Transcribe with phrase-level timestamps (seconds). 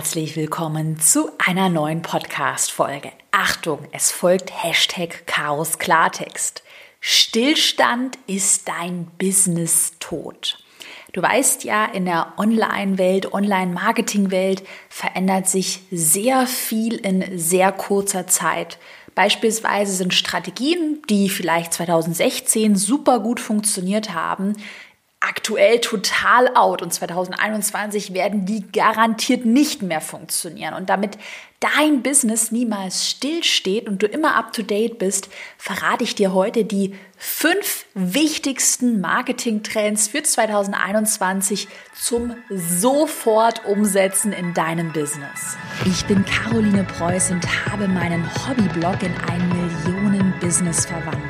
[0.00, 3.12] herzlich willkommen zu einer neuen Podcast-Folge.
[3.32, 6.62] Achtung, es folgt Hashtag Chaos Klartext.
[7.00, 10.64] Stillstand ist dein Business tot.
[11.12, 18.78] Du weißt ja, in der Online-Welt, Online-Marketing-Welt verändert sich sehr viel in sehr kurzer Zeit.
[19.14, 24.54] Beispielsweise sind Strategien, die vielleicht 2016 super gut funktioniert haben,
[25.20, 30.74] aktuell total out und 2021 werden die garantiert nicht mehr funktionieren.
[30.74, 31.18] Und damit
[31.60, 35.28] dein Business niemals stillsteht und du immer up to date bist,
[35.58, 44.90] verrate ich dir heute die fünf wichtigsten Marketing-Trends für 2021 zum sofort umsetzen in deinem
[44.92, 45.58] Business.
[45.84, 51.29] Ich bin Caroline Preuß und habe meinen Hobbyblog in ein Millionen-Business verwandelt.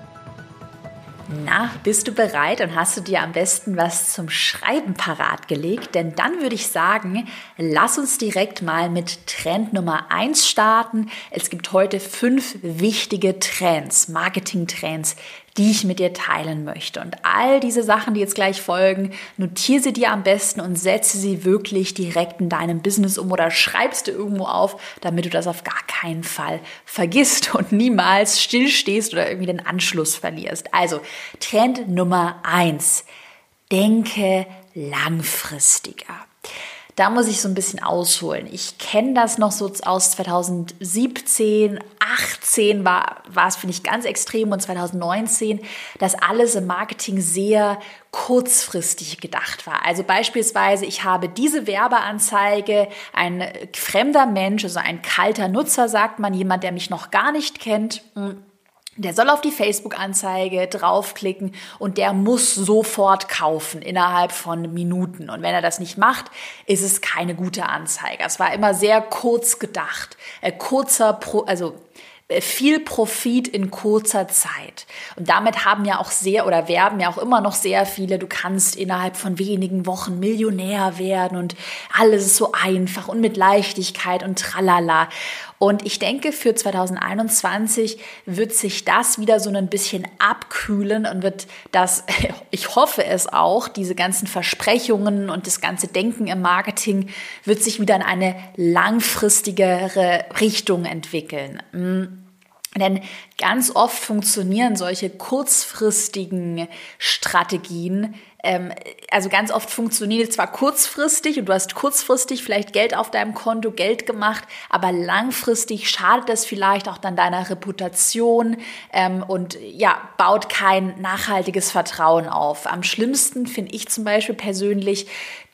[1.33, 5.95] Na, bist du bereit und hast du dir am besten was zum Schreiben parat gelegt?
[5.95, 11.09] Denn dann würde ich sagen, lass uns direkt mal mit Trend Nummer 1 starten.
[11.29, 15.15] Es gibt heute fünf wichtige Trends, Marketing-Trends,
[15.57, 17.01] die ich mit dir teilen möchte.
[17.01, 21.17] Und all diese Sachen, die jetzt gleich folgen, notiere sie dir am besten und setze
[21.17, 25.47] sie wirklich direkt in deinem Business um oder schreibst du irgendwo auf, damit du das
[25.47, 30.73] auf gar keinen Fall vergisst und niemals stillstehst oder irgendwie den Anschluss verlierst.
[30.73, 31.01] Also
[31.39, 33.05] Trend Nummer eins:
[33.71, 36.15] Denke langfristiger.
[36.95, 38.47] Da muss ich so ein bisschen ausholen.
[38.51, 44.51] Ich kenne das noch so aus 2017, 18 war, war es, finde ich, ganz extrem
[44.51, 45.61] und 2019,
[45.99, 47.79] dass alles im Marketing sehr
[48.11, 49.85] kurzfristig gedacht war.
[49.85, 56.33] Also beispielsweise, ich habe diese Werbeanzeige, ein fremder Mensch, also ein kalter Nutzer, sagt man,
[56.33, 58.43] jemand, der mich noch gar nicht kennt, hm,
[58.97, 65.29] der soll auf die Facebook-Anzeige draufklicken und der muss sofort kaufen innerhalb von Minuten.
[65.29, 66.25] Und wenn er das nicht macht,
[66.65, 68.23] ist es keine gute Anzeige.
[68.25, 71.73] Es war immer sehr kurz gedacht, äh, kurzer, Pro, also
[72.39, 74.85] viel Profit in kurzer Zeit.
[75.17, 78.27] Und damit haben ja auch sehr oder werben ja auch immer noch sehr viele, du
[78.27, 81.55] kannst innerhalb von wenigen Wochen Millionär werden und
[81.97, 85.09] alles ist so einfach und mit Leichtigkeit und tralala.
[85.61, 91.45] Und ich denke, für 2021 wird sich das wieder so ein bisschen abkühlen und wird
[91.71, 92.03] das,
[92.49, 97.09] ich hoffe es auch, diese ganzen Versprechungen und das ganze Denken im Marketing
[97.45, 101.61] wird sich wieder in eine langfristigere Richtung entwickeln.
[102.75, 103.01] Denn
[103.37, 108.71] ganz oft funktionieren solche kurzfristigen Strategien ähm,
[109.11, 113.33] also ganz oft funktioniert es zwar kurzfristig und du hast kurzfristig vielleicht Geld auf deinem
[113.33, 118.57] Konto, Geld gemacht, aber langfristig schadet das vielleicht auch dann deiner Reputation
[118.93, 122.65] ähm, und ja, baut kein nachhaltiges Vertrauen auf.
[122.65, 125.07] Am schlimmsten finde ich zum Beispiel persönlich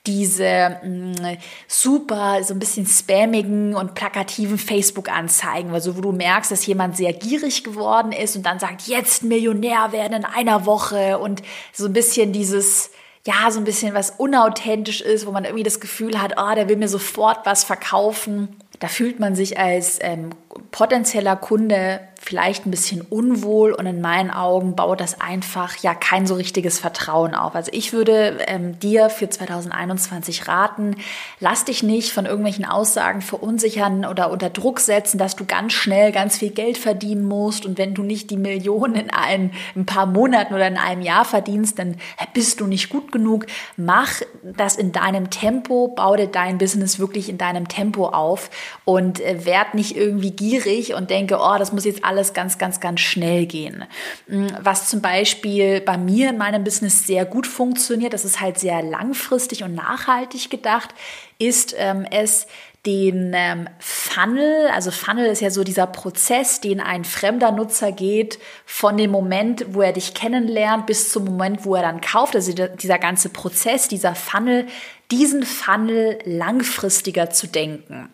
[0.07, 1.37] diese mh, mm,
[1.67, 7.13] super, so ein bisschen spammigen und plakativen Facebook-Anzeigen, also wo du merkst, dass jemand sehr
[7.13, 11.93] gierig geworden ist und dann sagt, jetzt Millionär werden in einer Woche und so ein
[11.93, 12.91] bisschen dieses,
[13.25, 16.69] ja, so ein bisschen was unauthentisch ist, wo man irgendwie das Gefühl hat, oh, der
[16.69, 18.55] will mir sofort was verkaufen.
[18.79, 20.29] Da fühlt man sich als ähm,
[20.71, 26.27] potenzieller Kunde vielleicht ein bisschen unwohl und in meinen Augen baut das einfach ja kein
[26.27, 27.55] so richtiges Vertrauen auf.
[27.55, 30.95] Also ich würde ähm, dir für 2021 raten,
[31.39, 36.11] lass dich nicht von irgendwelchen Aussagen verunsichern oder unter Druck setzen, dass du ganz schnell
[36.11, 40.05] ganz viel Geld verdienen musst und wenn du nicht die Millionen in ein, ein paar
[40.05, 41.95] Monaten oder in einem Jahr verdienst, dann
[42.33, 43.45] bist du nicht gut genug.
[43.77, 48.49] Mach das in deinem Tempo, baue dein Business wirklich in deinem Tempo auf
[48.85, 52.79] und äh, werd nicht irgendwie gierig und denke, oh, das muss jetzt alles ganz, ganz,
[52.79, 53.85] ganz schnell gehen.
[54.27, 58.57] Mm, was zum Beispiel bei mir in meinem Business sehr gut funktioniert, das ist halt
[58.57, 60.93] sehr langfristig und nachhaltig gedacht,
[61.37, 62.47] ist ähm, es,
[62.85, 68.39] den ähm, Funnel, also Funnel ist ja so dieser Prozess, den ein fremder Nutzer geht,
[68.65, 72.35] von dem Moment, wo er dich kennenlernt, bis zum Moment, wo er dann kauft.
[72.35, 74.67] Also dieser ganze Prozess, dieser Funnel,
[75.11, 78.09] diesen Funnel langfristiger zu denken.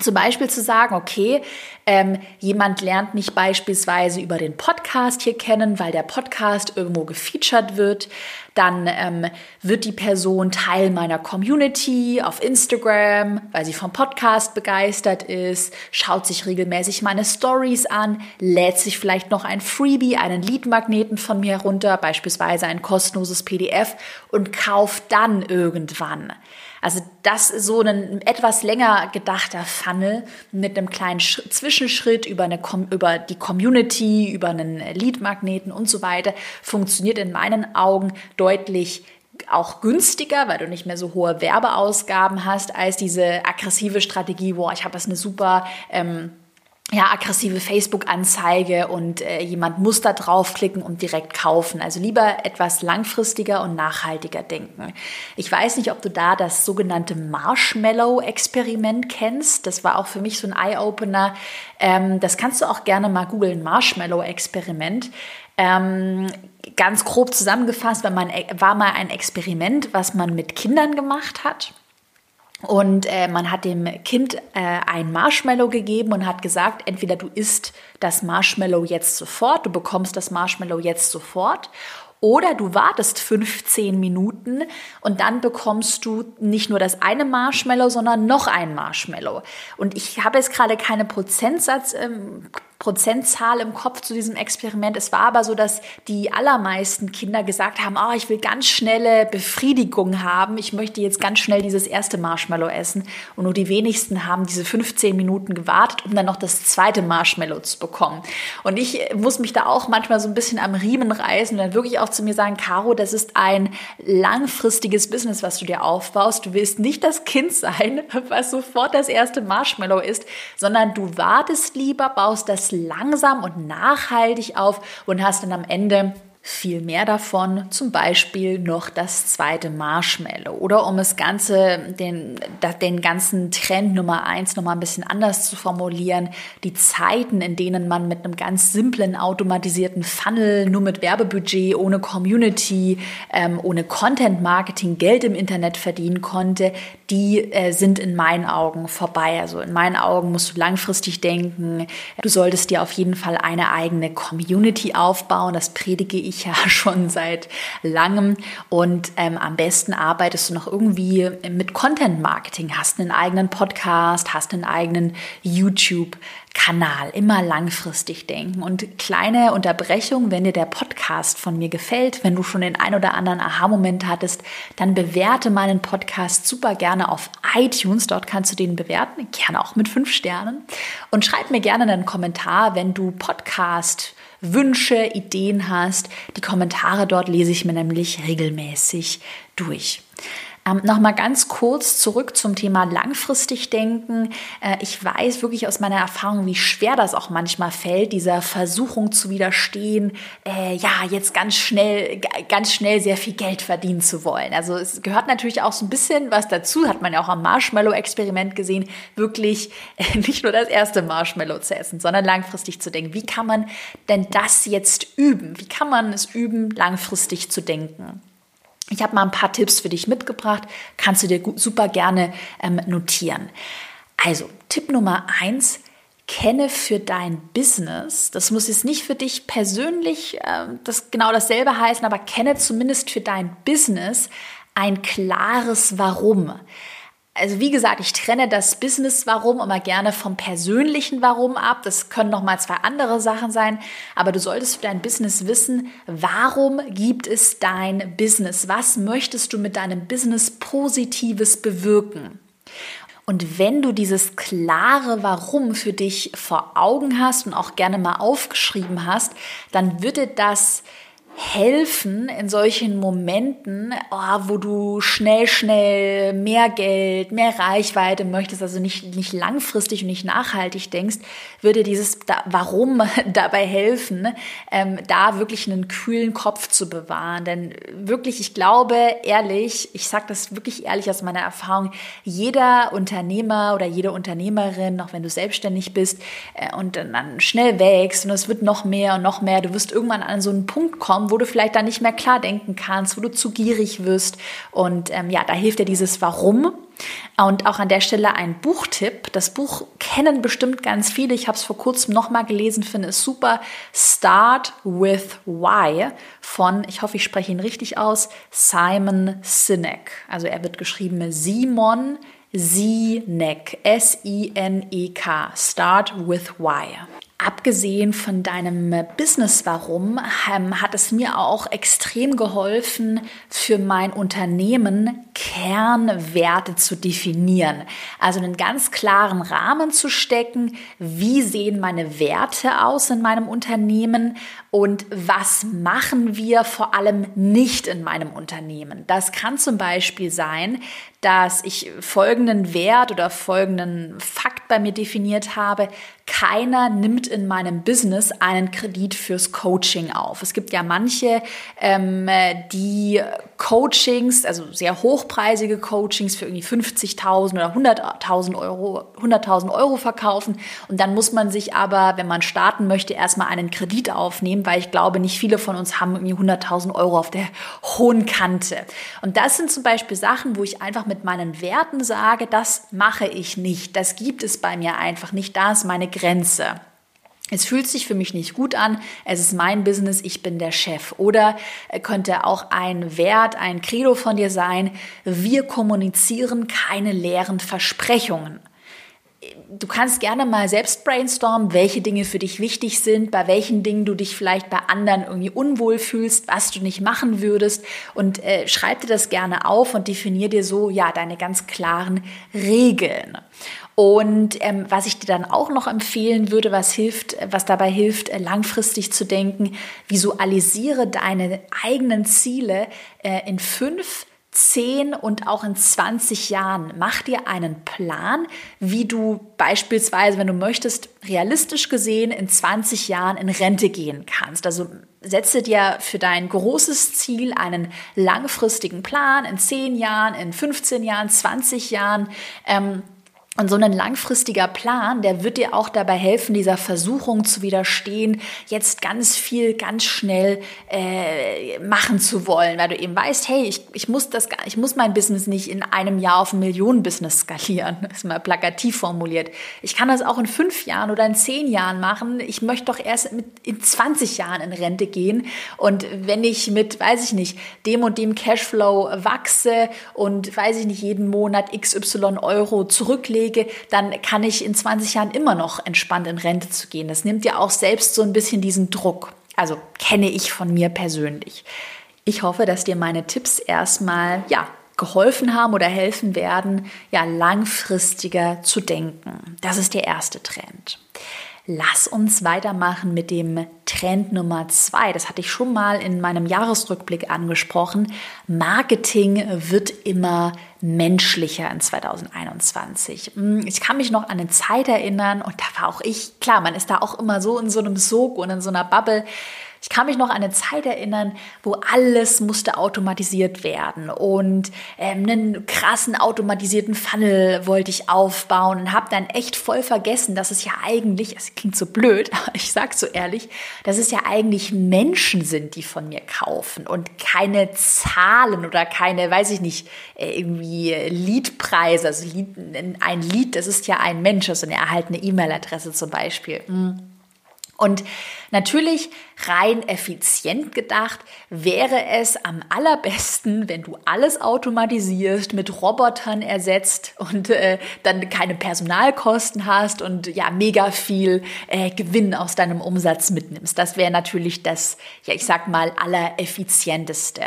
[0.00, 1.42] Zum Beispiel zu sagen, okay,
[1.86, 7.76] ähm, jemand lernt mich beispielsweise über den Podcast hier kennen, weil der Podcast irgendwo gefeatured
[7.76, 8.08] wird.
[8.54, 9.26] Dann ähm,
[9.62, 16.26] wird die Person Teil meiner Community auf Instagram, weil sie vom Podcast begeistert ist, schaut
[16.26, 21.58] sich regelmäßig meine Stories an, lädt sich vielleicht noch ein Freebie, einen Leadmagneten von mir
[21.58, 23.96] herunter, beispielsweise ein kostenloses PDF
[24.30, 26.32] und kauft dann irgendwann.
[26.80, 32.44] Also das ist so ein etwas länger gedachter Funnel mit einem kleinen Sch Zwischenschritt über,
[32.44, 32.60] eine,
[32.90, 39.04] über die Community, über einen Lead-Magneten und so weiter, funktioniert in meinen Augen deutlich
[39.50, 44.72] auch günstiger, weil du nicht mehr so hohe Werbeausgaben hast, als diese aggressive Strategie, boah,
[44.72, 45.66] ich habe jetzt eine super...
[45.90, 46.32] Ähm,
[46.90, 51.82] ja, aggressive Facebook-Anzeige und äh, jemand muss da draufklicken und direkt kaufen.
[51.82, 54.94] Also lieber etwas langfristiger und nachhaltiger denken.
[55.36, 59.66] Ich weiß nicht, ob du da das sogenannte Marshmallow-Experiment kennst.
[59.66, 61.34] Das war auch für mich so ein Eye-Opener.
[61.78, 65.10] Ähm, das kannst du auch gerne mal googeln, Marshmallow-Experiment.
[65.58, 66.28] Ähm,
[66.76, 71.74] ganz grob zusammengefasst war, man, war mal ein Experiment, was man mit Kindern gemacht hat.
[72.62, 77.28] Und äh, man hat dem Kind äh, ein Marshmallow gegeben und hat gesagt, entweder du
[77.34, 81.70] isst das Marshmallow jetzt sofort, du bekommst das Marshmallow jetzt sofort,
[82.20, 84.64] oder du wartest 15 Minuten
[85.00, 89.42] und dann bekommst du nicht nur das eine Marshmallow, sondern noch ein Marshmallow.
[89.76, 94.96] Und ich habe jetzt gerade keine Prozentsatz, ähm, Prozentzahl im Kopf zu diesem Experiment.
[94.96, 99.26] Es war aber so, dass die allermeisten Kinder gesagt haben, oh, ich will ganz schnelle
[99.26, 100.58] Befriedigung haben.
[100.58, 103.02] Ich möchte jetzt ganz schnell dieses erste Marshmallow essen.
[103.34, 107.58] Und nur die wenigsten haben diese 15 Minuten gewartet, um dann noch das zweite Marshmallow
[107.60, 108.22] zu bekommen.
[108.62, 111.74] Und ich muss mich da auch manchmal so ein bisschen am Riemen reißen und dann
[111.74, 113.74] wirklich auch zu mir sagen, Caro, das ist ein
[114.06, 116.46] langfristiges Business, was du dir aufbaust.
[116.46, 120.26] Du willst nicht das Kind sein, was sofort das erste Marshmallow isst,
[120.56, 126.14] sondern du wartest lieber, baust das langsam und nachhaltig auf und hast dann am Ende
[126.48, 130.52] viel mehr davon, zum Beispiel noch das zweite Marshmallow.
[130.52, 132.40] Oder um das Ganze, den,
[132.80, 136.30] den ganzen Trend Nummer eins nochmal ein bisschen anders zu formulieren,
[136.64, 141.98] die Zeiten, in denen man mit einem ganz simplen automatisierten Funnel, nur mit Werbebudget, ohne
[141.98, 142.98] Community,
[143.30, 146.72] ähm, ohne Content Marketing Geld im Internet verdienen konnte,
[147.10, 149.40] die äh, sind in meinen Augen vorbei.
[149.40, 151.86] Also in meinen Augen musst du langfristig denken.
[152.22, 155.54] Du solltest dir auf jeden Fall eine eigene Community aufbauen.
[155.54, 157.48] Das predige ich ja schon seit
[157.82, 158.36] langem.
[158.68, 162.76] Und ähm, am besten arbeitest du noch irgendwie mit Content Marketing.
[162.76, 166.16] Hast einen eigenen Podcast, hast einen eigenen YouTube
[166.58, 172.34] Kanal, immer langfristig denken und kleine Unterbrechung, wenn dir der Podcast von mir gefällt, wenn
[172.34, 174.42] du schon den ein oder anderen Aha-Moment hattest,
[174.74, 179.76] dann bewerte meinen Podcast super gerne auf iTunes, dort kannst du den bewerten, gerne auch
[179.76, 180.64] mit fünf Sternen
[181.12, 186.08] und schreib mir gerne einen Kommentar, wenn du Podcast Wünsche, Ideen hast.
[186.36, 189.20] Die Kommentare dort lese ich mir nämlich regelmäßig
[189.54, 190.02] durch.
[190.68, 194.30] Ähm, Nochmal ganz kurz zurück zum Thema langfristig denken.
[194.60, 199.12] Äh, ich weiß wirklich aus meiner Erfahrung, wie schwer das auch manchmal fällt, dieser Versuchung
[199.12, 200.12] zu widerstehen,
[200.46, 204.52] äh, ja, jetzt ganz schnell, ganz schnell sehr viel Geld verdienen zu wollen.
[204.52, 207.42] Also es gehört natürlich auch so ein bisschen was dazu, hat man ja auch am
[207.42, 208.86] Marshmallow-Experiment gesehen,
[209.16, 213.14] wirklich äh, nicht nur das erste Marshmallow zu essen, sondern langfristig zu denken.
[213.14, 213.66] Wie kann man
[214.08, 215.58] denn das jetzt üben?
[215.58, 218.22] Wie kann man es üben, langfristig zu denken?
[218.90, 220.62] Ich habe mal ein paar Tipps für dich mitgebracht,
[220.96, 222.32] kannst du dir super gerne
[222.62, 223.50] ähm, notieren.
[224.16, 225.80] Also, Tipp Nummer eins,
[226.26, 231.78] kenne für dein Business, das muss jetzt nicht für dich persönlich äh, das genau dasselbe
[231.78, 234.28] heißen, aber kenne zumindest für dein Business
[234.74, 236.52] ein klares Warum
[237.38, 241.82] also wie gesagt, ich trenne das Business-Warum immer gerne vom persönlichen Warum ab.
[241.82, 243.78] Das können noch mal zwei andere Sachen sein,
[244.14, 248.68] aber du solltest für dein Business wissen, warum gibt es dein Business?
[248.68, 252.38] Was möchtest du mit deinem Business Positives bewirken?
[253.26, 258.16] Und wenn du dieses klare Warum für dich vor Augen hast und auch gerne mal
[258.16, 259.32] aufgeschrieben hast,
[259.70, 260.82] dann würde das
[261.40, 268.80] helfen in solchen Momenten, oh, wo du schnell, schnell mehr Geld, mehr Reichweite möchtest, also
[268.80, 271.18] nicht, nicht langfristig und nicht nachhaltig denkst,
[271.60, 273.02] würde dieses da, Warum
[273.32, 274.34] dabei helfen,
[274.72, 277.44] ähm, da wirklich einen kühlen Kopf zu bewahren.
[277.44, 281.92] Denn wirklich, ich glaube, ehrlich, ich sage das wirklich ehrlich aus meiner Erfahrung,
[282.24, 286.20] jeder Unternehmer oder jede Unternehmerin, auch wenn du selbstständig bist
[286.54, 289.92] äh, und dann schnell wächst und es wird noch mehr und noch mehr, du wirst
[289.92, 293.16] irgendwann an so einen Punkt kommen, wo du vielleicht dann nicht mehr klar denken kannst,
[293.16, 294.38] wo du zu gierig wirst.
[294.70, 296.72] Und ähm, ja, da hilft dir dieses Warum
[297.36, 299.32] Und auch an der Stelle ein Buchtipp.
[299.32, 301.34] Das Buch kennen bestimmt ganz viele.
[301.34, 303.60] Ich habe es vor kurzem nochmal gelesen, finde es super.
[303.92, 306.08] Start with Why
[306.40, 310.10] von, ich hoffe, ich spreche ihn richtig aus, Simon Sinek.
[310.28, 312.18] Also er wird geschrieben Simon
[312.52, 313.78] Sinek.
[313.82, 315.52] S-I-N-E-K.
[315.54, 316.96] Start with Why.
[317.40, 320.18] Abgesehen von deinem Business Warum
[320.52, 327.84] ähm, hat es mir auch extrem geholfen, für mein Unternehmen Kernwerte zu definieren.
[328.18, 330.76] Also einen ganz klaren Rahmen zu stecken.
[330.98, 334.36] Wie sehen meine Werte aus in meinem Unternehmen?
[334.72, 339.04] Und was machen wir vor allem nicht in meinem Unternehmen?
[339.06, 340.82] Das kann zum Beispiel sein,
[341.20, 345.88] dass ich folgenden Wert oder folgenden Fakt bei mir definiert habe.
[346.26, 350.42] Keiner nimmt in meinem Business einen Kredit fürs Coaching auf.
[350.42, 351.42] Es gibt ja manche,
[351.80, 352.28] ähm,
[352.72, 353.20] die
[353.56, 360.60] Coachings, also sehr hochpreisige Coachings für irgendwie 50.000 oder 100.000 Euro, 100.000 Euro verkaufen.
[360.86, 364.78] Und dann muss man sich aber, wenn man starten möchte, erstmal einen Kredit aufnehmen, weil
[364.78, 367.48] ich glaube, nicht viele von uns haben irgendwie 100.000 Euro auf der
[367.82, 368.76] hohen Kante.
[369.22, 373.26] Und das sind zum Beispiel Sachen, wo ich einfach mit meinen Werten sage, das mache
[373.26, 373.96] ich nicht.
[373.96, 375.56] Das gibt es bei mir einfach nicht.
[375.56, 376.80] Da ist meine Grenze.
[377.50, 380.70] Es fühlt sich für mich nicht gut an, es ist mein Business, ich bin der
[380.70, 381.14] Chef.
[381.16, 381.56] Oder
[382.02, 384.90] könnte auch ein Wert, ein Credo von dir sein,
[385.24, 388.60] wir kommunizieren keine leeren Versprechungen.
[389.68, 394.04] Du kannst gerne mal selbst brainstormen, welche Dinge für dich wichtig sind, bei welchen Dingen
[394.04, 398.66] du dich vielleicht bei anderen irgendwie unwohl fühlst, was du nicht machen würdest und äh,
[398.66, 402.24] schreib dir das gerne auf und definier dir so ja deine ganz klaren
[402.54, 403.38] Regeln.
[403.98, 408.28] Und ähm, was ich dir dann auch noch empfehlen würde, was hilft, was dabei hilft,
[408.28, 409.76] äh, langfristig zu denken,
[410.06, 412.86] visualisiere deine eigenen Ziele
[413.24, 414.24] äh, in fünf,
[414.58, 416.92] zehn und auch in 20 Jahren.
[416.98, 418.46] Mach dir einen Plan,
[418.80, 424.66] wie du beispielsweise, wenn du möchtest, realistisch gesehen in 20 Jahren in Rente gehen kannst.
[424.66, 424.88] Also
[425.20, 431.30] setze dir für dein großes Ziel einen langfristigen Plan in 10 Jahren, in 15 Jahren,
[431.30, 432.28] 20 Jahren.
[432.66, 433.04] Ähm,
[433.58, 438.40] und so ein langfristiger Plan, der wird dir auch dabei helfen, dieser Versuchung zu widerstehen,
[438.68, 443.82] jetzt ganz viel, ganz schnell äh, machen zu wollen, weil du eben weißt, hey, ich,
[443.94, 447.96] ich muss das, ich muss mein Business nicht in einem Jahr auf ein Millionenbusiness skalieren.
[448.08, 449.50] Das ist mal plakativ formuliert.
[449.82, 452.40] Ich kann das auch in fünf Jahren oder in zehn Jahren machen.
[452.40, 455.46] Ich möchte doch erst mit in 20 Jahren in Rente gehen.
[455.76, 460.86] Und wenn ich mit, weiß ich nicht, dem und dem Cashflow wachse und weiß ich
[460.86, 465.84] nicht, jeden Monat XY Euro zurücklege, lege, dann kann ich in 20 Jahren immer noch
[465.84, 467.08] entspannt in Rente zu gehen.
[467.08, 469.32] Das nimmt ja auch selbst so ein bisschen diesen Druck.
[469.56, 471.64] Also kenne ich von mir persönlich.
[472.24, 478.62] Ich hoffe, dass dir meine Tipps erstmal, ja, geholfen haben oder helfen werden, ja, langfristiger
[478.62, 479.56] zu denken.
[479.60, 480.98] Das ist der erste Trend.
[481.70, 485.12] Lass uns weitermachen mit dem Trend Nummer zwei.
[485.12, 488.10] Das hatte ich schon mal in meinem Jahresrückblick angesprochen.
[488.46, 493.32] Marketing wird immer menschlicher in 2021.
[493.34, 496.62] Hm, ich kann mich noch an eine Zeit erinnern und da war auch ich, klar,
[496.62, 499.26] man ist da auch immer so in so einem Sog und in so einer Bubble.
[499.80, 505.24] Ich kann mich noch an eine Zeit erinnern, wo alles musste automatisiert werden und ähm,
[505.28, 510.64] einen krassen automatisierten Funnel wollte ich aufbauen und habe dann echt voll vergessen, dass es
[510.64, 513.48] ja eigentlich, es klingt so blöd, aber ich sag's so ehrlich,
[513.84, 519.30] dass es ja eigentlich Menschen sind, die von mir kaufen und keine Zahlen oder keine,
[519.30, 522.08] weiß ich nicht, äh, irgendwie Liedpreise.
[522.08, 522.26] Also
[523.00, 526.60] ein Lied, das ist ja ein Mensch, also eine erhaltene E-Mail-Adresse zum Beispiel.
[526.66, 527.17] Mhm.
[527.78, 528.02] Und
[528.50, 529.08] natürlich
[529.46, 537.50] rein effizient gedacht wäre es am allerbesten, wenn du alles automatisierst, mit Robotern ersetzt und
[537.50, 543.78] äh, dann keine Personalkosten hast und ja mega viel äh, Gewinn aus deinem Umsatz mitnimmst.
[543.78, 547.42] Das wäre natürlich das, ja ich sag mal, allereffizienteste.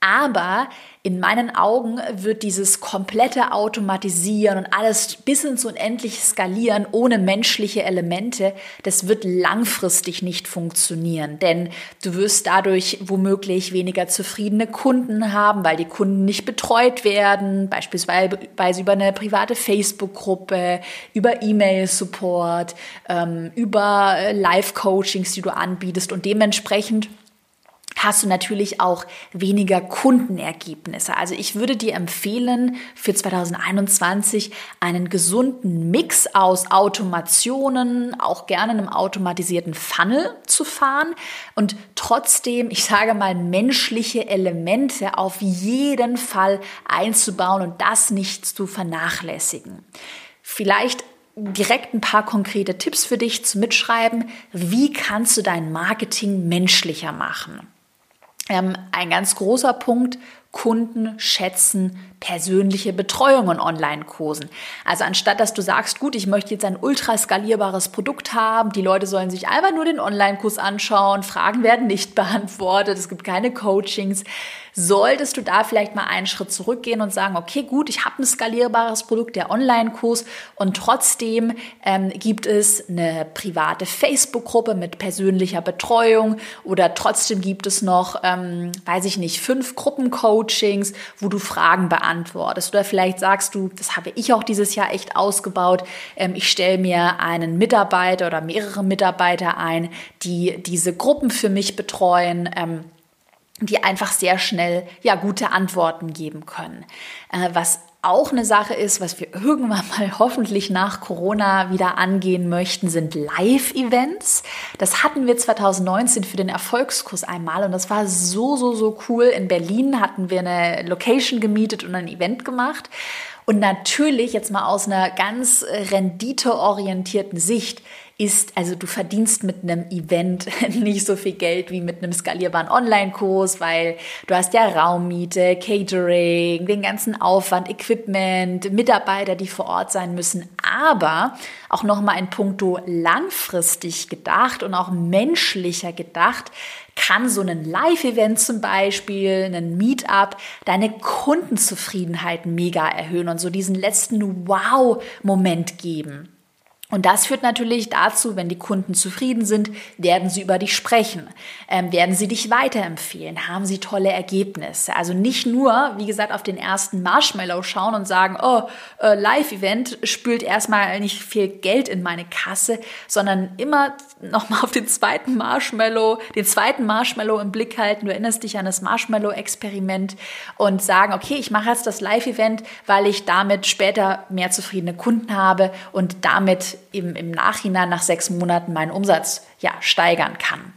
[0.00, 0.68] Aber
[1.02, 7.82] in meinen Augen wird dieses komplette Automatisieren und alles bis ins Unendliche skalieren ohne menschliche
[7.82, 11.38] Elemente, das wird langfristig nicht funktionieren.
[11.38, 11.68] Denn
[12.02, 18.80] du wirst dadurch womöglich weniger zufriedene Kunden haben, weil die Kunden nicht betreut werden, beispielsweise
[18.80, 20.80] über eine private Facebook-Gruppe,
[21.12, 22.74] über E-Mail-Support,
[23.08, 27.08] ähm, über äh, Live-Coachings, die du anbietest und dementsprechend
[28.04, 31.16] hast du natürlich auch weniger Kundenergebnisse.
[31.16, 38.88] Also ich würde dir empfehlen, für 2021 einen gesunden Mix aus Automationen, auch gerne einem
[38.88, 41.14] automatisierten Funnel zu fahren
[41.54, 48.66] und trotzdem, ich sage mal, menschliche Elemente auf jeden Fall einzubauen und das nicht zu
[48.66, 49.84] vernachlässigen.
[50.42, 51.04] Vielleicht
[51.36, 54.30] direkt ein paar konkrete Tipps für dich zu mitschreiben.
[54.52, 57.68] Wie kannst du dein Marketing menschlicher machen?
[58.50, 60.18] Ähm, ein ganz großer Punkt,
[60.50, 64.50] Kunden schätzen persönliche Betreuung in Online-Kursen.
[64.84, 68.82] Also anstatt dass du sagst, gut, ich möchte jetzt ein ultra skalierbares Produkt haben, die
[68.82, 73.54] Leute sollen sich einfach nur den Online-Kurs anschauen, Fragen werden nicht beantwortet, es gibt keine
[73.54, 74.24] Coachings,
[74.74, 78.26] solltest du da vielleicht mal einen Schritt zurückgehen und sagen, okay, gut, ich habe ein
[78.26, 80.24] skalierbares Produkt, der Online-Kurs.
[80.54, 86.36] Und trotzdem ähm, gibt es eine private Facebook-Gruppe mit persönlicher Betreuung.
[86.64, 92.74] Oder trotzdem gibt es noch, ähm, weiß ich nicht, fünf Gruppencoachings, wo du Fragen beantwortest.
[92.74, 95.84] Oder vielleicht sagst du, das habe ich auch dieses Jahr echt ausgebaut,
[96.16, 99.90] ähm, ich stelle mir einen Mitarbeiter oder mehrere Mitarbeiter ein,
[100.22, 102.48] die diese Gruppen für mich betreuen.
[102.56, 102.84] Ähm,
[103.60, 106.84] die einfach sehr schnell ja gute Antworten geben können.
[107.30, 112.48] Äh, was auch eine Sache ist, was wir irgendwann mal hoffentlich nach Corona wieder angehen
[112.48, 114.42] möchten, sind Live-Events.
[114.78, 119.24] Das hatten wir 2019 für den Erfolgskurs einmal und das war so, so, so cool.
[119.24, 122.88] In Berlin hatten wir eine Location gemietet und ein Event gemacht.
[123.46, 127.82] Und natürlich jetzt mal aus einer ganz renditeorientierten Sicht
[128.20, 132.68] ist, also du verdienst mit einem Event nicht so viel Geld wie mit einem skalierbaren
[132.68, 133.96] Online-Kurs, weil
[134.26, 140.46] du hast ja Raummiete, Catering, den ganzen Aufwand, Equipment, Mitarbeiter, die vor Ort sein müssen.
[140.62, 141.34] Aber
[141.70, 146.52] auch nochmal ein Punkto langfristig gedacht und auch menschlicher gedacht,
[146.96, 150.36] kann so ein Live-Event zum Beispiel, ein Meetup,
[150.66, 156.28] deine Kundenzufriedenheit mega erhöhen und so diesen letzten Wow-Moment geben.
[156.90, 161.28] Und das führt natürlich dazu, wenn die Kunden zufrieden sind, werden sie über dich sprechen,
[161.68, 164.96] ähm, werden sie dich weiterempfehlen, haben sie tolle Ergebnisse.
[164.96, 168.62] Also nicht nur, wie gesagt, auf den ersten Marshmallow schauen und sagen, oh,
[169.00, 174.88] äh, Live-Event spült erstmal nicht viel Geld in meine Kasse, sondern immer nochmal auf den
[174.88, 178.06] zweiten Marshmallow, den zweiten Marshmallow im Blick halten.
[178.06, 180.16] Du erinnerst dich an das Marshmallow-Experiment
[180.56, 185.36] und sagen, okay, ich mache jetzt das Live-Event, weil ich damit später mehr zufriedene Kunden
[185.36, 190.72] habe und damit im, im Nachhinein nach sechs Monaten meinen Umsatz ja, steigern kann.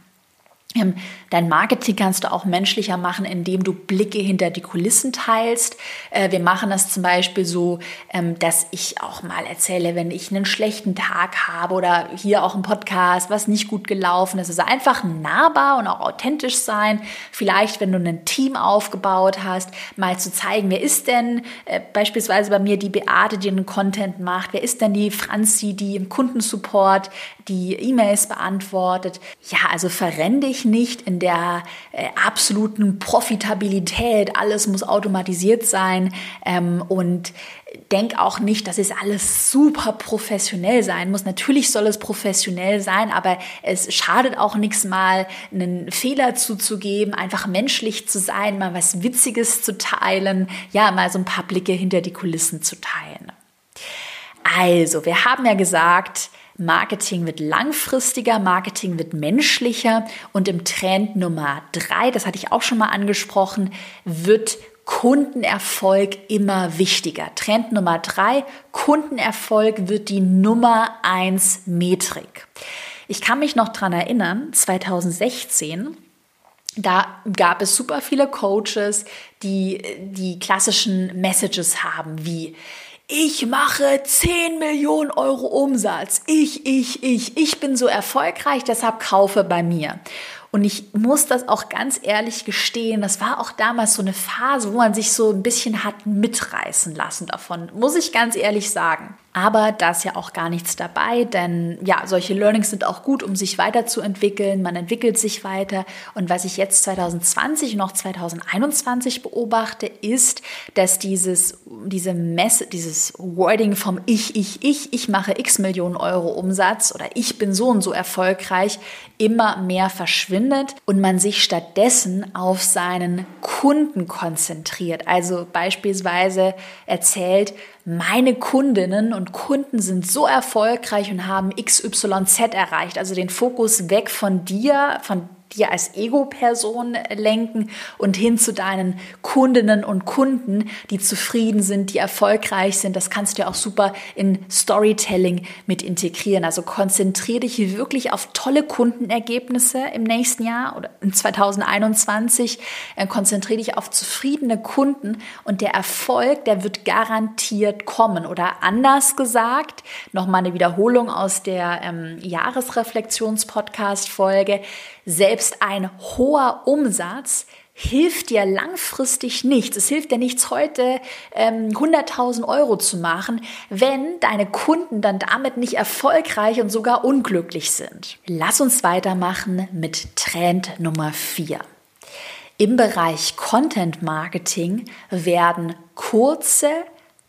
[0.76, 0.94] Ähm,
[1.30, 5.76] dein Marketing kannst du auch menschlicher machen, indem du Blicke hinter die Kulissen teilst.
[6.10, 7.78] Äh, wir machen das zum Beispiel so,
[8.12, 12.56] ähm, dass ich auch mal erzähle, wenn ich einen schlechten Tag habe oder hier auch
[12.56, 14.48] im Podcast, was nicht gut gelaufen ist.
[14.48, 17.00] Also einfach nahbar und auch authentisch sein.
[17.30, 22.50] Vielleicht, wenn du ein Team aufgebaut hast, mal zu zeigen, wer ist denn äh, beispielsweise
[22.50, 26.08] bei mir die Beate, die einen Content macht, wer ist denn die Franzi, die im
[26.08, 27.10] Kundensupport
[27.46, 29.20] die E-Mails beantwortet.
[29.50, 34.36] Ja, also verrenn dich nicht in der äh, absoluten Profitabilität.
[34.36, 36.12] Alles muss automatisiert sein
[36.44, 37.32] ähm, und
[37.90, 41.24] denk auch nicht, dass es alles super professionell sein muss.
[41.24, 47.46] Natürlich soll es professionell sein, aber es schadet auch nichts mal, einen Fehler zuzugeben, einfach
[47.46, 52.00] menschlich zu sein, mal was Witziges zu teilen, ja, mal so ein paar Blicke hinter
[52.00, 53.32] die Kulissen zu teilen.
[54.56, 61.62] Also, wir haben ja gesagt, Marketing wird langfristiger, Marketing wird menschlicher und im Trend Nummer
[61.72, 63.72] drei, das hatte ich auch schon mal angesprochen,
[64.04, 67.34] wird Kundenerfolg immer wichtiger.
[67.34, 72.46] Trend Nummer drei, Kundenerfolg wird die Nummer eins Metrik.
[73.08, 75.96] Ich kann mich noch dran erinnern, 2016,
[76.76, 79.04] da gab es super viele Coaches,
[79.42, 82.56] die die klassischen Messages haben, wie
[83.06, 86.22] ich mache 10 Millionen Euro Umsatz.
[86.26, 89.98] Ich, ich, ich, ich bin so erfolgreich, deshalb kaufe bei mir.
[90.50, 94.72] Und ich muss das auch ganz ehrlich gestehen, das war auch damals so eine Phase,
[94.72, 99.18] wo man sich so ein bisschen hat mitreißen lassen davon, muss ich ganz ehrlich sagen.
[99.36, 103.24] Aber da ist ja auch gar nichts dabei, denn ja, solche Learnings sind auch gut,
[103.24, 104.62] um sich weiterzuentwickeln.
[104.62, 105.84] Man entwickelt sich weiter.
[106.14, 110.42] Und was ich jetzt 2020 und auch 2021 beobachte, ist,
[110.74, 116.28] dass dieses, diese Messe, dieses Wording vom Ich, Ich, Ich, ich mache x Millionen Euro
[116.28, 118.78] Umsatz oder ich bin so und so erfolgreich
[119.18, 125.08] immer mehr verschwindet und man sich stattdessen auf seinen Kunden konzentriert.
[125.08, 126.54] Also beispielsweise
[126.86, 127.52] erzählt,
[127.84, 132.96] meine Kundinnen und Kunden sind so erfolgreich und haben XYZ erreicht.
[132.98, 138.98] Also den Fokus weg von dir, von dir als Ego-Person lenken und hin zu deinen
[139.22, 142.96] Kundinnen und Kunden, die zufrieden sind, die erfolgreich sind.
[142.96, 146.44] Das kannst du auch super in Storytelling mit integrieren.
[146.44, 152.58] Also konzentriere dich wirklich auf tolle Kundenergebnisse im nächsten Jahr oder in 2021.
[152.96, 158.26] Äh, konzentriere dich auf zufriedene Kunden und der Erfolg, der wird garantiert kommen.
[158.26, 164.60] Oder anders gesagt, nochmal eine Wiederholung aus der ähm, Jahresreflexions-Podcast-Folge
[165.06, 169.76] selbst ein hoher Umsatz hilft dir langfristig nichts.
[169.76, 171.00] Es hilft dir nichts, heute
[171.32, 177.72] ähm, 100.000 Euro zu machen, wenn deine Kunden dann damit nicht erfolgreich und sogar unglücklich
[177.72, 178.18] sind.
[178.26, 181.58] Lass uns weitermachen mit Trend Nummer 4.
[182.56, 186.70] Im Bereich Content Marketing werden kurze,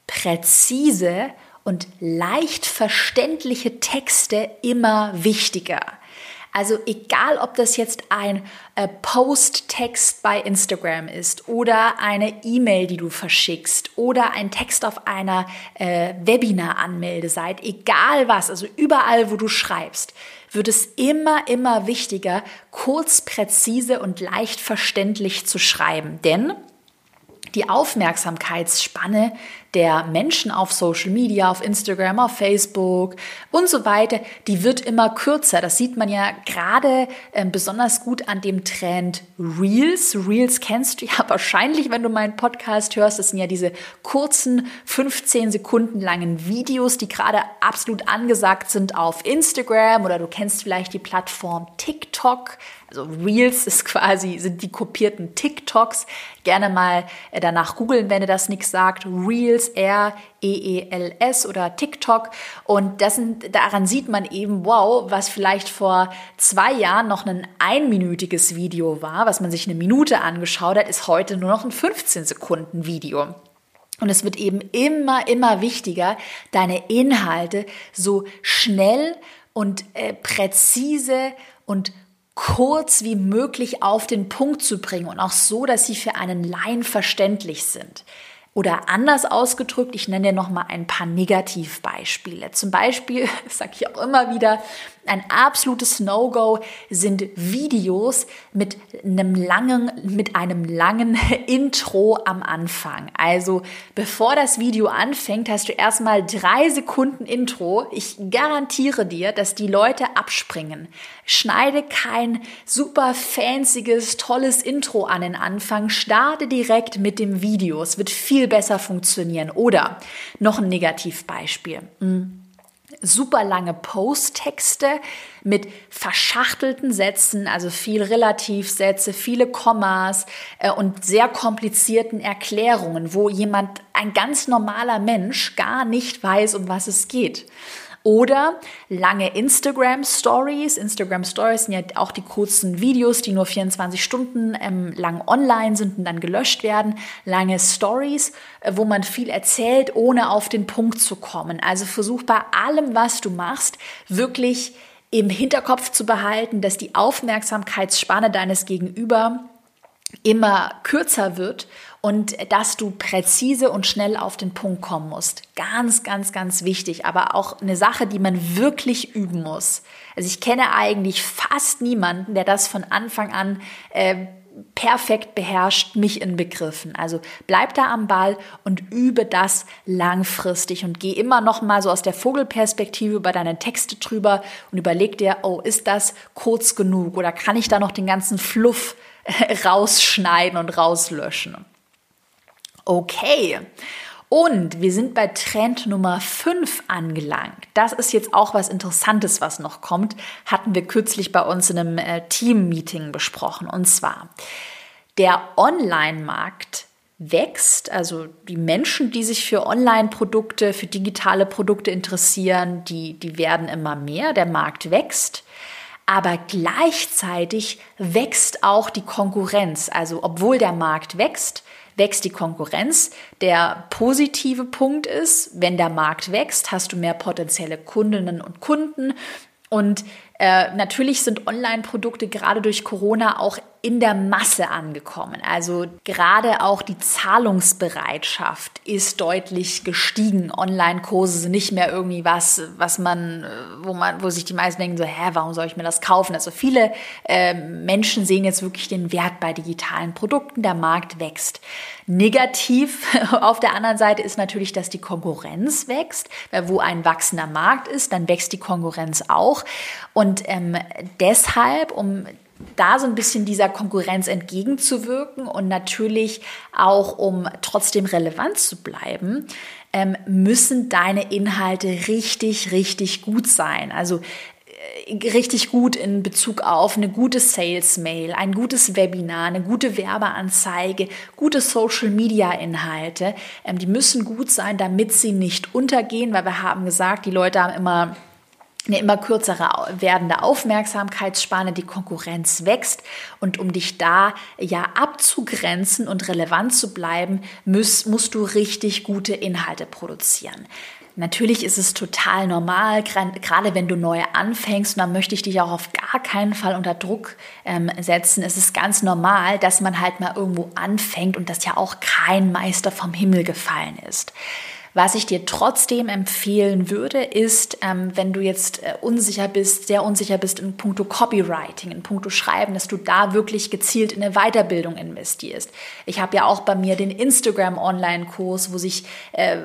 [0.06, 1.32] präzise
[1.64, 5.82] und leicht verständliche Texte immer wichtiger.
[6.56, 8.42] Also egal, ob das jetzt ein
[8.76, 15.06] äh, Post-Text bei Instagram ist oder eine E-Mail, die du verschickst oder ein Text auf
[15.06, 20.14] einer äh, Webinar-Anmeldeseite, egal was, also überall, wo du schreibst,
[20.50, 22.42] wird es immer, immer wichtiger,
[22.72, 26.22] kurz, präzise und leicht verständlich zu schreiben.
[26.24, 26.54] Denn
[27.54, 29.34] die Aufmerksamkeitsspanne
[29.76, 33.18] der Menschen auf Social Media, auf Instagram, auf Facebook
[33.52, 35.62] und so weiter, die wird immer kürzer.
[35.62, 40.18] Das sieht man ja gerade äh, besonders gut an dem Trend Reels.
[40.28, 43.20] Reels kennst du ja wahrscheinlich, wenn du meinen Podcast hörst.
[43.20, 49.26] Das sind ja diese kurzen 15 Sekunden langen Videos, die gerade absolut angesagt sind auf
[49.26, 52.58] Instagram oder du kennst vielleicht die Plattform TikTok.
[52.98, 56.06] Also Reels ist quasi, sind die kopierten TikToks.
[56.46, 59.06] Gerne mal äh, danach googeln, wenn dir das nichts sagt.
[59.06, 62.30] Reels, R-E-E-L-S oder TikTok.
[62.64, 67.46] Und das sind, daran sieht man eben, wow, was vielleicht vor zwei Jahren noch ein
[67.60, 71.72] einminütiges Video war, was man sich eine Minute angeschaut hat, ist heute nur noch ein
[71.72, 73.36] 15 Sekunden Video.
[74.00, 76.16] Und es wird eben immer, immer wichtiger,
[76.52, 79.16] deine Inhalte so schnell
[79.52, 81.34] und äh, präzise
[81.66, 81.92] und
[82.36, 86.44] kurz wie möglich auf den Punkt zu bringen und auch so, dass sie für einen
[86.44, 88.04] Laien verständlich sind.
[88.56, 92.52] Oder anders ausgedrückt, ich nenne dir noch mal ein paar Negativbeispiele.
[92.52, 94.64] Zum Beispiel, sage ich auch immer wieder,
[95.08, 103.12] ein absolutes No-Go sind Videos mit einem langen, mit einem langen Intro am Anfang.
[103.16, 103.62] Also
[103.94, 107.86] bevor das Video anfängt, hast du erstmal drei Sekunden Intro.
[107.92, 110.88] Ich garantiere dir, dass die Leute abspringen.
[111.26, 115.90] Schneide kein super fancyes, tolles Intro an den Anfang.
[115.90, 117.82] Starte direkt mit dem Video.
[117.84, 119.52] Es wird viel besser funktionieren.
[119.52, 120.00] Oder
[120.40, 121.82] noch ein Negativbeispiel.
[122.00, 122.42] Hm
[123.02, 124.88] super lange Posttexte
[125.44, 130.26] mit verschachtelten Sätzen, also viel Relativsätze, viele Kommas
[130.60, 136.68] äh, und sehr komplizierten Erklärungen, wo jemand, ein ganz normaler Mensch, gar nicht weiß, um
[136.68, 137.46] was es geht.
[138.06, 140.78] Oder lange Instagram Stories.
[140.78, 145.76] Instagram Stories sind ja auch die kurzen Videos, die nur 24 Stunden ähm, lang online
[145.76, 147.00] sind und dann gelöscht werden.
[147.26, 151.60] Lange Stories, äh, wo man viel erzählt, ohne auf den Punkt zu kommen.
[151.60, 154.76] Also versuch bei allem, was du machst, wirklich
[155.10, 159.46] im Hinterkopf zu behalten, dass die Aufmerksamkeitsspanne deines Gegenüber
[160.24, 161.68] immer kürzer wird
[162.02, 165.56] und dass du präzise und schnell auf den Punkt kommen musst.
[165.56, 169.82] Ganz, ganz, ganz wichtig, aber auch eine Sache, die man wirklich üben muss.
[170.16, 174.28] Also ich kenne eigentlich fast niemanden, der das von Anfang an äh,
[174.76, 176.96] perfekt beherrscht, mich in Begriffen.
[176.96, 181.90] Also bleib da am Ball und übe das langfristig und geh immer noch mal so
[181.90, 187.18] aus der Vogelperspektive über deine Texte drüber und überleg dir, oh, ist das kurz genug
[187.18, 188.96] oder kann ich da noch den ganzen Fluff
[189.66, 191.66] rausschneiden und rauslöschen?
[192.86, 193.60] Okay.
[194.30, 197.68] Und wir sind bei Trend Nummer 5 angelangt.
[197.74, 200.16] Das ist jetzt auch was Interessantes, was noch kommt.
[200.46, 203.68] Hatten wir kürzlich bei uns in einem äh, Team-Meeting besprochen.
[203.68, 204.30] Und zwar,
[205.18, 213.14] der Online-Markt wächst, also die Menschen, die sich für Online-Produkte, für digitale Produkte interessieren, die,
[213.14, 215.44] die werden immer mehr, der Markt wächst.
[216.06, 219.90] Aber gleichzeitig wächst auch die Konkurrenz.
[219.92, 221.64] Also obwohl der Markt wächst,
[221.96, 223.12] wächst die Konkurrenz.
[223.42, 229.14] Der positive Punkt ist, wenn der Markt wächst, hast du mehr potenzielle Kundinnen und Kunden.
[229.70, 230.06] Und
[230.40, 235.44] äh, natürlich sind Online-Produkte gerade durch Corona auch in der Masse angekommen.
[235.48, 240.52] Also gerade auch die Zahlungsbereitschaft ist deutlich gestiegen.
[240.52, 243.46] Online-Kurse sind nicht mehr irgendwie was, was man,
[243.84, 246.34] wo man, wo sich die meisten denken so, hä, warum soll ich mir das kaufen?
[246.34, 246.94] Also viele
[247.26, 250.64] äh, Menschen sehen jetzt wirklich den Wert bei digitalen Produkten.
[250.64, 251.62] Der Markt wächst.
[252.08, 253.06] Negativ
[253.40, 257.88] auf der anderen Seite ist natürlich, dass die Konkurrenz wächst, weil wo ein wachsender Markt
[257.88, 259.64] ist, dann wächst die Konkurrenz auch.
[260.14, 260.76] Und ähm,
[261.20, 262.26] deshalb, um
[262.76, 266.42] da so ein bisschen dieser Konkurrenz entgegenzuwirken und natürlich
[266.76, 269.48] auch, um trotzdem relevant zu bleiben,
[269.92, 273.92] ähm, müssen deine Inhalte richtig, richtig gut sein.
[273.92, 274.22] Also
[275.06, 281.10] äh, richtig gut in Bezug auf eine gute Sales-Mail, ein gutes Webinar, eine gute Werbeanzeige,
[281.36, 283.36] gute Social-Media-Inhalte.
[283.66, 287.62] Ähm, die müssen gut sein, damit sie nicht untergehen, weil wir haben gesagt, die Leute
[287.62, 288.16] haben immer
[288.88, 289.70] eine immer kürzere
[290.00, 293.04] werdende Aufmerksamkeitsspanne, die Konkurrenz wächst
[293.40, 299.34] und um dich da ja abzugrenzen und relevant zu bleiben, musst, musst du richtig gute
[299.34, 300.68] Inhalte produzieren.
[301.18, 305.62] Natürlich ist es total normal, gerade wenn du neu anfängst, und da möchte ich dich
[305.62, 308.44] auch auf gar keinen Fall unter Druck ähm, setzen.
[308.44, 312.52] Es ist ganz normal, dass man halt mal irgendwo anfängt und dass ja auch kein
[312.52, 314.34] Meister vom Himmel gefallen ist.
[314.96, 320.06] Was ich dir trotzdem empfehlen würde, ist, ähm, wenn du jetzt äh, unsicher bist, sehr
[320.06, 324.36] unsicher bist in puncto Copywriting, in puncto Schreiben, dass du da wirklich gezielt in eine
[324.36, 325.70] Weiterbildung investierst.
[326.06, 329.04] Ich habe ja auch bei mir den Instagram Online-Kurs, wo sich
[329.34, 329.58] äh,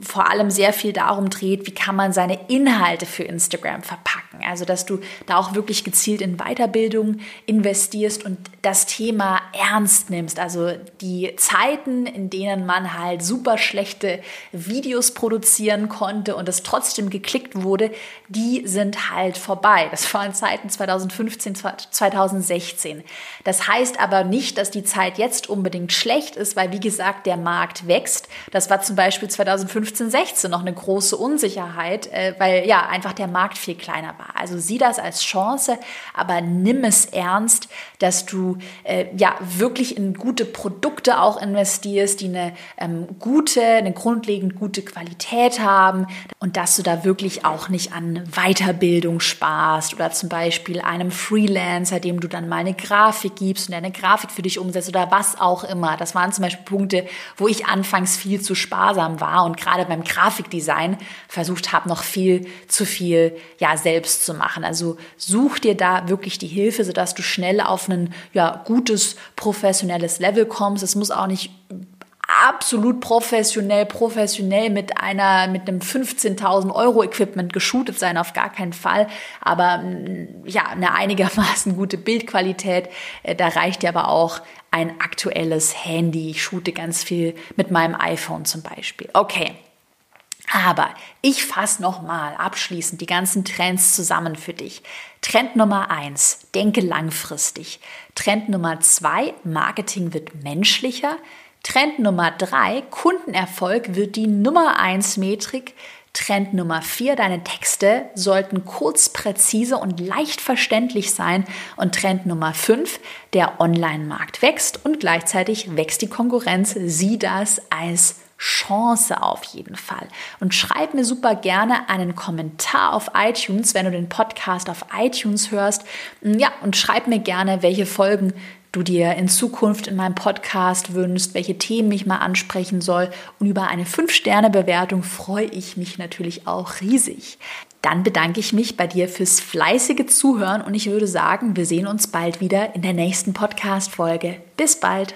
[0.00, 4.40] vor allem sehr viel darum dreht, wie kann man seine Inhalte für Instagram verpacken.
[4.48, 10.40] Also, dass du da auch wirklich gezielt in Weiterbildung investierst und das Thema ernst nimmst.
[10.40, 10.72] Also
[11.02, 14.22] die Zeiten, in denen man halt super schlechte
[14.54, 17.90] Videos produzieren konnte und es trotzdem geklickt wurde,
[18.28, 19.88] die sind halt vorbei.
[19.90, 21.56] Das waren Zeiten 2015,
[21.90, 23.02] 2016.
[23.44, 27.36] Das heißt aber nicht, dass die Zeit jetzt unbedingt schlecht ist, weil wie gesagt, der
[27.36, 28.28] Markt wächst.
[28.50, 33.26] Das war zum Beispiel 2015, 16 noch eine große Unsicherheit, äh, weil ja einfach der
[33.26, 34.34] Markt viel kleiner war.
[34.34, 35.78] Also sieh das als Chance,
[36.14, 42.28] aber nimm es ernst, dass du äh, ja wirklich in gute Produkte auch investierst, die
[42.28, 46.06] eine ähm, gute, eine grundlegende grundlegend gute Qualität haben
[46.38, 52.00] und dass du da wirklich auch nicht an Weiterbildung sparst oder zum Beispiel einem Freelancer,
[52.00, 55.38] dem du dann mal eine Grafik gibst und eine Grafik für dich umsetzt oder was
[55.40, 55.96] auch immer.
[55.96, 60.02] Das waren zum Beispiel Punkte, wo ich anfangs viel zu sparsam war und gerade beim
[60.02, 60.96] Grafikdesign
[61.28, 64.64] versucht habe, noch viel zu viel ja selbst zu machen.
[64.64, 70.18] Also such dir da wirklich die Hilfe, sodass du schnell auf ein ja, gutes professionelles
[70.18, 70.82] Level kommst.
[70.82, 71.50] Es muss auch nicht
[72.26, 78.72] absolut professionell, professionell mit einer, mit einem 15.000 Euro Equipment geshootet sein, auf gar keinen
[78.72, 79.06] Fall.
[79.40, 82.88] Aber mm, ja, eine einigermaßen gute Bildqualität.
[83.22, 86.30] Äh, da reicht ja aber auch ein aktuelles Handy.
[86.30, 89.08] Ich shoote ganz viel mit meinem iPhone zum Beispiel.
[89.12, 89.54] Okay.
[90.52, 90.90] Aber
[91.22, 94.82] ich fasse nochmal abschließend die ganzen Trends zusammen für dich.
[95.22, 97.80] Trend Nummer eins: denke langfristig.
[98.14, 101.16] Trend Nummer zwei: Marketing wird menschlicher.
[101.64, 105.74] Trend Nummer drei, Kundenerfolg wird die Nummer eins Metrik.
[106.12, 111.44] Trend Nummer vier, deine Texte sollten kurz, präzise und leicht verständlich sein.
[111.76, 113.00] Und Trend Nummer fünf,
[113.32, 116.76] der Online-Markt wächst und gleichzeitig wächst die Konkurrenz.
[116.78, 120.06] Sieh das als Chance auf jeden Fall.
[120.40, 125.50] Und schreib mir super gerne einen Kommentar auf iTunes, wenn du den Podcast auf iTunes
[125.50, 125.84] hörst.
[126.20, 128.34] Ja, und schreib mir gerne, welche Folgen
[128.74, 133.10] du dir in Zukunft in meinem Podcast wünschst, welche Themen ich mal ansprechen soll.
[133.38, 137.38] Und über eine 5-Sterne-Bewertung freue ich mich natürlich auch riesig.
[137.82, 141.86] Dann bedanke ich mich bei dir fürs fleißige Zuhören und ich würde sagen, wir sehen
[141.86, 144.36] uns bald wieder in der nächsten Podcast-Folge.
[144.56, 145.14] Bis bald!